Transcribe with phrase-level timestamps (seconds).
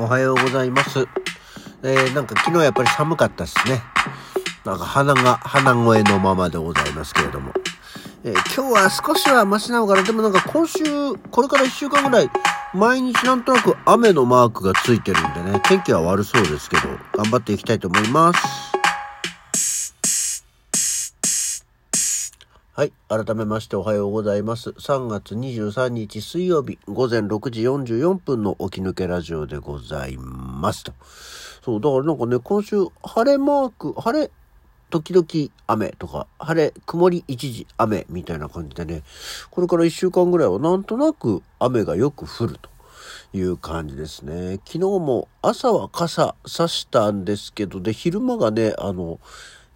[0.00, 1.08] おはようございます。
[1.82, 3.82] えー、なんか昨日やっぱり寒かったですね。
[4.64, 7.52] なんか鼻が、鼻声のままでございますけれども。
[8.22, 10.04] えー、今日は少しはマシなのかな。
[10.04, 10.84] でもなんか今週、
[11.32, 12.30] これから1週間ぐらい、
[12.74, 16.82] 毎日なんとなく雨のマークがついてるんでね、天気は悪そうですけど、
[17.16, 18.77] 頑張っていきたいと思います。
[22.78, 22.92] はい。
[23.08, 24.70] 改めましておはようございます。
[24.70, 30.92] 3月23日水曜日午前6時44分の起き抜けラジオでございますと。
[31.64, 34.30] そう、だからなんかね、今週晴れマーク、晴れ、
[34.90, 35.26] 時々
[35.66, 39.02] 雨とか、晴れ、曇り一時雨みたいな感じでね、
[39.50, 42.70] これから1週間ぐらいはなんとなく雨がよく降ると。
[43.32, 44.58] いう感じですね。
[44.64, 49.20] 昨日も朝は傘差したんですけど、で、昼間がね、あの、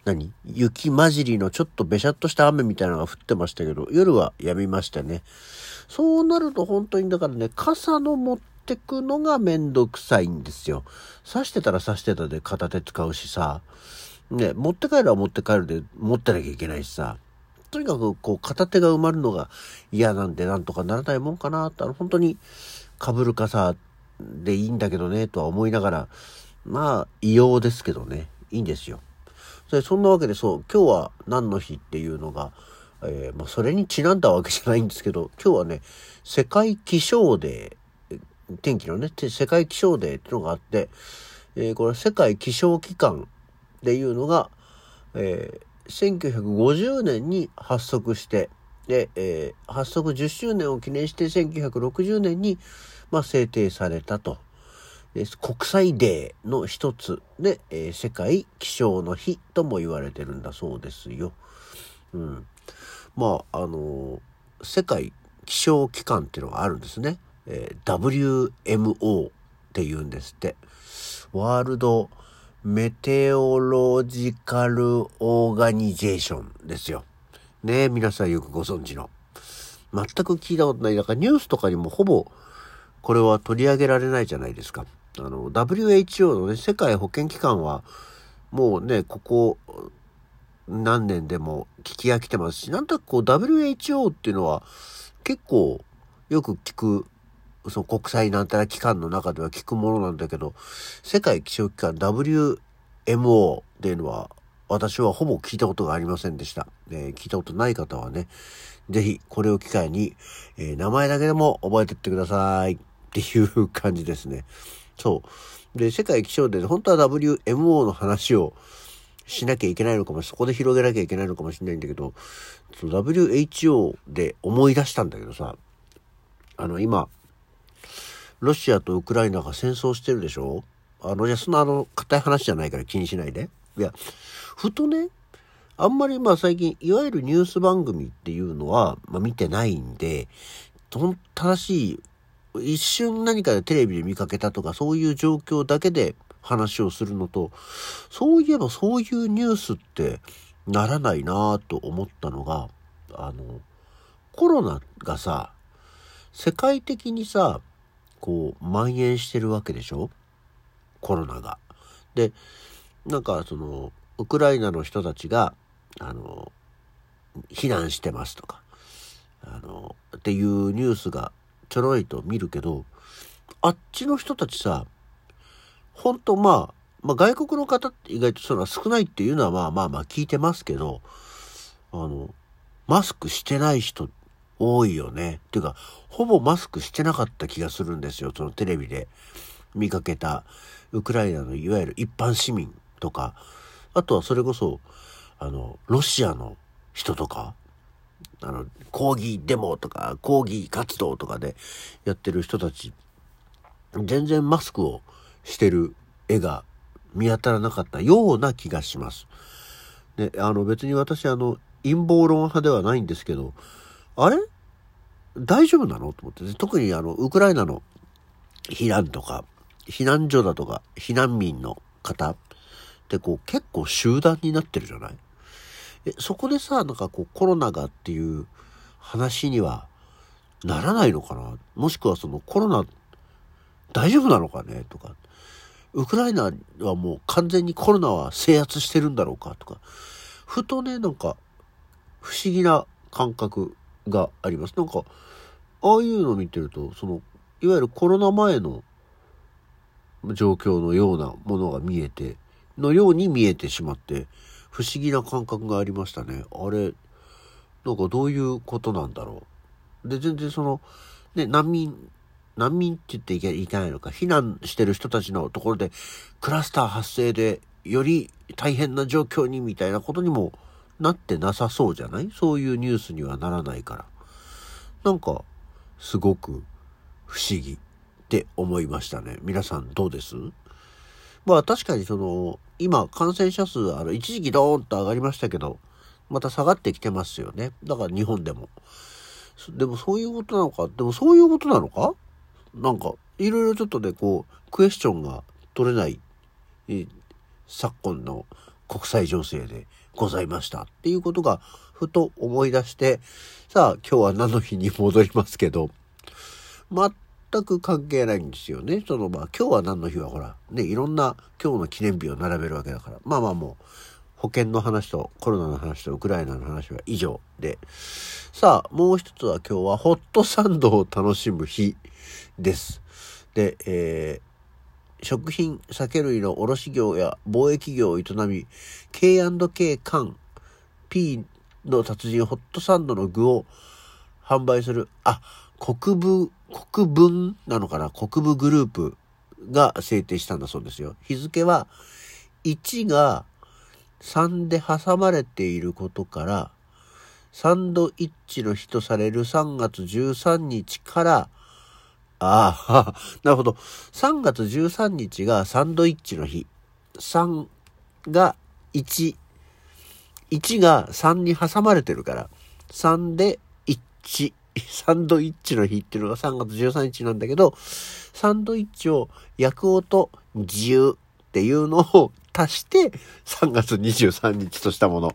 [0.04, 0.32] 何？
[0.44, 5.22] 雪混じりのちょっとべしゃっとした雨みたいなのが降ってましたけど、夜はやみましたね。
[5.88, 10.82] そうなると本当にだからね、傘の持ってくのがめんどくさいんですよ。
[11.30, 13.60] 刺してたら刺してたで片手使うしさ、
[14.30, 17.16] ね、持って帰るは持って帰るで持ってなきゃいけないしさ。
[17.70, 19.48] とにかくこう片手が埋まるのが
[19.92, 22.36] 嫌なんでなんとかならないもんかなって、あの本当に
[22.98, 23.74] かぶる傘
[24.20, 26.08] でいいんだけどねとは思いながら、
[26.66, 29.00] まあ、異様ですけどね、いいんですよ。
[29.72, 32.52] でそんなわけでそう今日は何の日っていうのが、
[33.02, 35.80] えー、まあ、それにちなんだわけじゃないんですけど今日はね
[36.24, 38.20] 世界気象デー
[38.60, 40.90] 天気のね世界気象デーっていうのがあって、
[41.56, 43.26] えー、これ世界気象機関
[43.80, 44.50] っていうのが、
[45.14, 48.50] えー、1950年に発足して
[48.88, 52.58] で、えー、発足10周年を記念して1960年に、
[53.10, 54.36] まあ、制定されたと。
[55.14, 61.32] 国際デーの一つで、えー、世界気象の日とも言われてるんだそうですよ。
[62.14, 62.46] うん。
[63.14, 64.20] まあ、あのー、
[64.62, 65.12] 世界
[65.44, 67.18] 気象機関っていうのがあるんですね。
[67.46, 69.30] えー、WMO っ
[69.74, 70.56] て言うんですって。
[71.32, 72.08] ワールド
[72.64, 77.04] メテオロジカルオーガニゼーションですよ。
[77.64, 79.10] ね皆さんよくご存知の。
[79.92, 80.96] 全く聞いたことない。
[80.96, 82.26] だからニュースとかにもほぼ
[83.02, 84.86] これは取り上げられないじゃないですか。
[85.18, 87.82] あの、WHO のね、世界保健機関は、
[88.50, 89.58] もうね、ここ
[90.68, 94.62] 何年でも聞き飽きてますし、なんとなくこう WHO っていうのは
[95.24, 95.84] 結構
[96.28, 97.06] よく聞く、
[97.68, 100.54] その国際なんたら機関の中では聞くものなんだけど、
[101.02, 104.30] 世界気象機関 WMO っていうのは
[104.68, 106.66] 私はほぼ聞いたことがありませんでした。
[106.90, 108.28] えー、聞いたことない方はね、
[108.90, 110.14] ぜひこれを機会に、
[110.56, 112.78] えー、名前だけでも覚えてってくださいっ
[113.12, 114.44] ていう感じですね。
[115.02, 115.22] そ
[115.74, 115.78] う。
[115.78, 118.54] で、世界気象で、本当は WMO の話を
[119.26, 122.14] しなきゃいけないのかも、そこで広げなきゃいけないのかもしれないんだけど、
[122.76, 125.56] WHO で思い出したんだけどさ、
[126.56, 127.08] あの、今、
[128.40, 130.62] ロシアとウクライナが戦争してるでしょ？
[131.00, 133.50] あの、じゃそんなあの、硬い話じゃないから気にしないで。
[133.76, 133.92] いや、
[134.56, 135.08] ふとね、
[135.76, 140.28] あんまりまあ最近、いわゆるニュース番組っていうのは、まあ、見てないんで、
[141.34, 142.00] 正しい
[142.60, 147.50] 一瞬何かでテレビで見かけたとかそういう状況だけで話をするのと、
[148.10, 150.20] そういえばそういうニュースって
[150.66, 152.68] ならないなぁと思ったのが、
[153.14, 153.60] あの、
[154.32, 155.52] コロナがさ、
[156.32, 157.60] 世界的にさ、
[158.20, 160.10] こう、蔓延してるわけでしょ？
[161.00, 161.58] コロナが。
[162.14, 162.32] で、
[163.06, 165.54] なんかその、ウクライナの人たちが、
[166.00, 166.52] あの、
[167.50, 168.60] 避難してますとか、
[169.42, 171.32] あの、っていうニュースが
[171.72, 172.84] ちょろいと見るけど、
[173.62, 174.84] あっちの人たちさ、
[175.94, 181.00] ほんとまあ、まあ、外国の方って意外とその少ないっていうのはまあまあまあ聞いてますけど、
[181.90, 182.28] あの、
[182.86, 184.10] マスクしてない人
[184.58, 185.40] 多いよね。
[185.46, 185.74] っていうか、
[186.10, 188.34] ほぼマスクしてなかった気がするんですよ。
[188.36, 189.08] そのテレビで
[189.74, 190.44] 見かけた、
[190.92, 193.32] ウクライナのいわゆる一般市民とか、
[193.94, 194.78] あとはそれこそ、
[195.38, 196.58] あの、ロシアの
[196.92, 197.54] 人とか、
[198.40, 201.56] あの、抗議デモとか、抗議活動とかで
[202.04, 202.92] やってる人たち、
[204.04, 205.00] 全然マスクを
[205.44, 205.94] してる
[206.28, 206.64] 絵が
[207.14, 209.26] 見当たらなかったような気がします。
[210.16, 213.52] で、あの別に私あの陰謀論派ではないんですけど、
[214.16, 214.36] あれ？
[215.36, 216.12] 大丈夫なの？
[216.12, 217.82] と思って、特にあのウクライナの
[218.64, 219.44] 避難とか、
[219.86, 222.36] 避難所だとか、避難民の方っ
[223.08, 225.16] てこう結構集団になってるじゃない？
[226.04, 228.46] え、そこでさ、なんかこうコロナがっていう
[228.98, 229.86] 話には
[230.64, 231.58] ならないのかな？
[231.74, 232.84] もしくはそのコロナ
[233.92, 234.84] 大丈夫なのかね？
[234.88, 235.14] とか、
[235.92, 236.50] ウクライナ
[236.80, 239.56] はもう完全にコロナは制圧してるんだろうか？
[239.58, 239.80] とか、
[240.46, 241.36] ふとね、なんか
[242.20, 243.76] 不思議な感覚
[244.08, 244.74] があります。
[244.76, 245.04] なんか、
[245.82, 247.20] ああいうのを見てると、その、
[247.60, 248.82] いわゆるコロナ前の
[250.34, 252.36] 状況のようなものが見えて、
[252.78, 254.26] のように見えてしまって、
[254.72, 256.44] 不思議な感覚がありましたね。
[256.50, 256.94] あれ、
[257.84, 259.44] なんかどういうことなんだろ
[260.04, 260.08] う。
[260.08, 260.80] で、全然その、
[261.34, 262.10] ね、難民、
[262.56, 265.92] 難民って言っていけないのか、避難してる人たちのところで、
[266.40, 270.52] クラスター発生で、より大変な状況にみたいなことにも
[271.00, 272.30] なってなさそうじゃない？
[272.32, 274.04] そういうニュースにはならないから。
[275.04, 275.44] なんか、
[275.98, 276.62] すごく
[277.26, 277.78] 不思議っ
[278.28, 279.38] て思いましたね。
[279.42, 280.36] 皆さんどうです？
[281.44, 285.78] まあ確かにその、今感染者数、あの、一時期ドーンと上がりましたけど、
[286.30, 287.72] また下がってきてますよね。
[287.84, 288.68] だから日本でも。
[289.70, 290.88] でもそういうことなのか？
[290.96, 292.12] でもそういうことなのか？
[292.74, 295.42] なんか、いろいろちょっとね、こう、クエスチョンが
[295.74, 296.18] 取れない、
[297.68, 298.46] 昨今の
[298.88, 299.86] 国際情勢で
[300.16, 301.60] ございましたっていうことが、
[301.92, 303.20] ふと思い出して、
[303.68, 305.90] さあ、今日は何の日に戻りますけど、
[307.52, 309.04] 全く関係ないんですよね。
[309.06, 313.18] そのまあ今日は何の日はほら、ね、いろんな今日の記念日を並べるわけだから。
[313.24, 313.84] まあまあもう、
[314.36, 317.78] 保険の話とコロナの話とウクライナの話は以上で。
[318.52, 321.94] さあ、もう一つは今日はホットサンドを楽しむ日
[322.58, 323.02] です。
[323.54, 328.66] で、えー、食品、酒類の卸業や貿易業を営み、
[329.12, 330.36] K&K 缶
[331.10, 331.44] P
[331.84, 333.66] の達人ホットサンドの具を
[334.42, 335.40] 販売する、あ、
[335.82, 336.50] 国分、
[336.92, 338.08] 国分なのかな？
[338.08, 339.16] 国分グループ
[339.72, 341.16] が制定したんだそうですよ。
[341.22, 341.88] 日付は
[342.62, 343.44] 1が
[344.20, 346.70] 3で挟まれていることから、
[347.50, 351.48] サンドイッチの日とされる3月13日から、
[352.38, 353.72] ああ、 なるほど。
[354.12, 356.64] 3月13日がサンドイッチの日。
[357.14, 357.66] 3
[358.28, 358.54] が
[358.94, 359.34] 1。
[360.52, 362.48] 1が3に挟まれてるから。
[362.92, 364.52] 3で1。
[364.80, 369.28] サンドイッチの日っていうのが3月13日なんだけど、サンドイッチを
[369.58, 371.16] 焼く音10っ
[371.52, 373.12] ていうのを足して
[373.44, 375.32] 3月23日としたもの。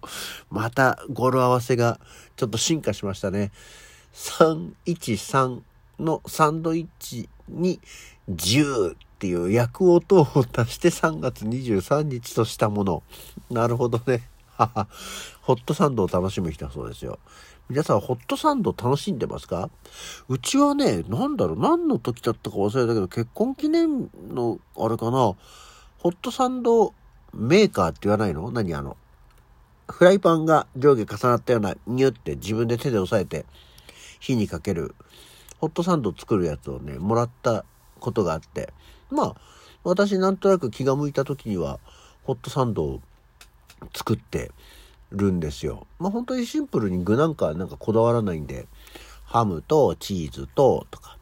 [0.49, 1.99] また語呂合わせが
[2.35, 3.51] ちょっと進化しましたね。
[4.13, 5.61] 313
[5.99, 7.79] のサンドイッチに
[8.29, 13.03] 10っていう焼く音を足して3月23日としたもの。
[13.49, 14.27] なるほどね。
[15.41, 17.19] ホットサンドを楽しむ日だそうですよ。
[17.69, 19.69] 皆さん、ホットサンド楽しんでますか？
[20.29, 25.37] うちはね、なんだろう、何の時だったか忘れたけど、結婚記念の、あれかな、ホ
[26.05, 26.93] ットサンド
[27.33, 28.51] メーカーって言わないの？
[28.51, 28.95] 何あの、
[29.89, 33.45] フライパンが上下重なったような、ニュって自分で手で押さえて、
[34.21, 34.95] 火にかける、
[35.59, 37.65] ホットサンド作るやつをね、もらった
[37.99, 38.71] ことがあって、
[39.11, 39.35] まあ、
[39.83, 41.79] 私なんとなく気が向いた時には、
[42.23, 43.01] ホットサンドを
[43.93, 44.51] 作って、
[45.11, 45.87] るんですよ。
[45.99, 48.67] まあ本当にシンプルに具なんかなんかこだわらないんで、
[49.25, 51.17] ハムとチーズととか、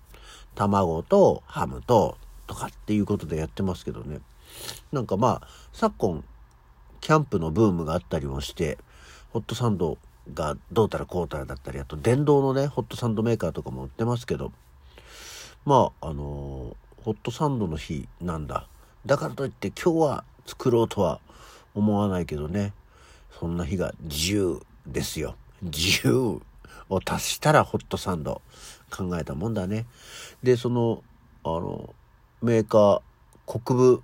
[0.55, 2.17] 卵とハムと
[2.47, 4.19] とかっていうことでやってますけどね。
[4.91, 6.23] なんかまあ、昨今、
[7.01, 8.77] キャンプのブームがあったりもして、
[9.31, 9.97] ホットサンド
[10.33, 14.51] がどうたらこうたらだったり、あと電動のね、ホットサンドメーカーとかも売ってますけど、
[15.65, 18.67] まあ、あのー、ホットサンドの日なんだ。
[19.05, 21.19] だからといって今日は作ろうとは
[21.75, 22.73] 思わないけどね。
[23.39, 25.35] そんな日が10ですよ。
[25.63, 26.41] 10
[26.89, 28.41] を足したらホットサンド
[28.89, 29.85] 考えたもんだね。
[30.43, 31.03] で、その、
[31.43, 31.93] あの、
[32.41, 34.01] メーカー、国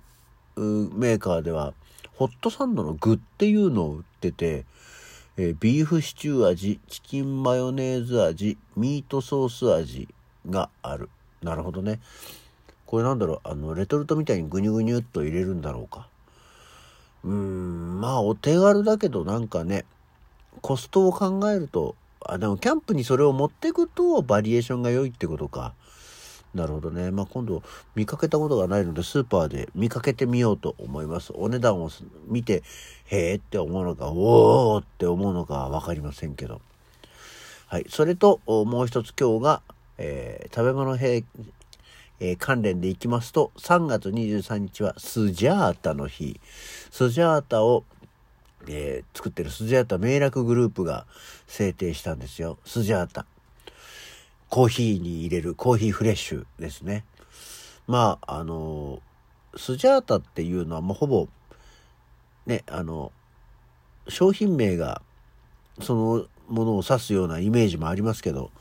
[0.56, 1.72] 分メーカーでは、
[2.14, 4.64] ホットサンドの具っていうのを売ってて、
[5.36, 10.08] えー、ビーフシチュー味、チキンマヨネーズ味、ミートソース味
[10.48, 11.08] がある。
[11.42, 12.00] なるほどね。
[12.84, 16.06] これなんだろう、あの、レトルトみたいにグニュグニュっと入れるんだろうか？
[17.24, 19.84] うん、まあお手軽だけどなんかね、
[20.60, 25.74] コストを考えると、あ、でもキャンプにそれを持っていくとバリエーションが良いってことか。
[26.54, 27.10] なるほどね。
[27.10, 27.62] まあ今度
[27.94, 31.32] 見かけたことがないのでスーパーで見かけてみようと思います。
[31.34, 31.90] お値段を
[32.26, 32.62] 見て、
[33.06, 36.60] へーって思うのか、おーって思うのかわかりませんけど。
[37.68, 37.86] はい。
[37.88, 39.62] それと、もう一つ今日が、
[39.96, 41.24] えー、食べ物平
[42.24, 46.38] えー、関連でいきますと、3月23日はスジャータの日。
[46.92, 47.82] スジャータを、
[48.68, 51.06] えー、作ってるスジャータ名楽グループが
[51.48, 52.58] 制定したんですよ。
[52.64, 53.26] スジャータ。
[54.48, 57.04] コーヒーに入れるコーヒーフレッシュですね。
[57.88, 59.00] まあ、あの
[59.56, 61.26] スジャータっていうのはもうほぼ、
[62.46, 63.10] ね、あの、
[64.08, 65.02] 商品名が
[65.80, 68.52] そのものを指すようなイメージもありますけど、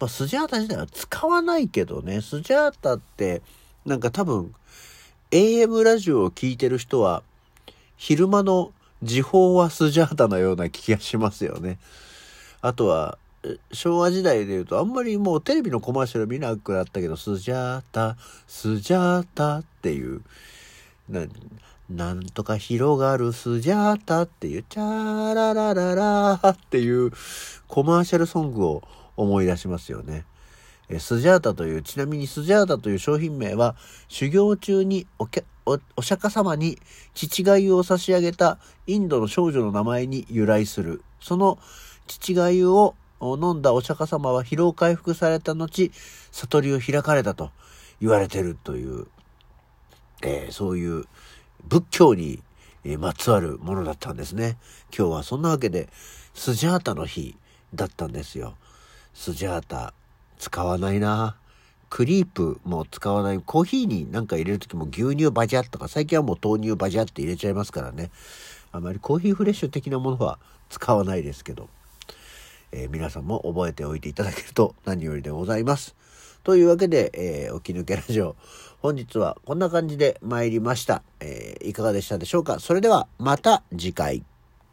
[0.00, 3.42] ぱスジャータ自体は使わないけどね、スジャータって、
[3.84, 4.54] なんか多分、
[5.30, 7.22] AM ラジオを聴いてる人は、
[8.00, 11.78] 昼間の時報はスジャータのような気がしますよね。
[12.62, 13.18] あとは、
[13.72, 18.16] 昭和時代で言うと、あんまりもうテレビのコマーシャル見なくなったけど、スジャータ、
[18.46, 20.22] スジャータっていう、
[21.10, 21.26] な、
[21.90, 27.12] なんとか広がるスジャータっていう、チャーララララーっていう
[27.68, 28.82] コマーシャルソングを
[29.18, 30.24] 思い出しますよね。
[30.90, 33.76] えスジャータという、ちなみにスジャータという商品名は、
[34.08, 35.28] 修行中にお
[35.66, 36.78] おお釈迦様に
[37.14, 41.02] 父がゆを差し上げたインドの少女の名前に由来する。
[41.20, 41.58] その
[42.08, 45.92] 父がゆを飲んだお釈迦様は疲労回復された後、
[46.32, 47.52] 悟りを開かれたと
[48.00, 49.06] 言われてるという、
[50.22, 51.04] えー、そういう
[51.68, 52.42] 仏教に
[52.98, 54.56] まつわるものだったんですね。
[54.96, 55.88] 今日はそんなわけで、
[56.34, 57.36] スジャータの日
[57.74, 58.56] だったんですよ。
[59.14, 59.92] スジャータ、
[60.40, 61.36] 使わないな。
[61.90, 63.40] クリープも使わない。
[63.44, 68.10] コーヒーになんか入れるときも牛乳バジャッとか、最近はもう豆乳バジャって入れちゃいますからね。
[68.72, 70.38] あまりコーヒーフレッシュ的なものは
[70.70, 71.68] 使わないですけど、
[72.72, 75.94] えー、皆さんも覚えておいていただけると何よりでございます。
[76.42, 78.34] というわけで、えー、起き抜けラジオ、
[78.80, 81.02] 本日はこんな感じで参りました。
[81.18, 82.60] えー、いかがでしたでしょうか？
[82.60, 84.24] それではまた次回。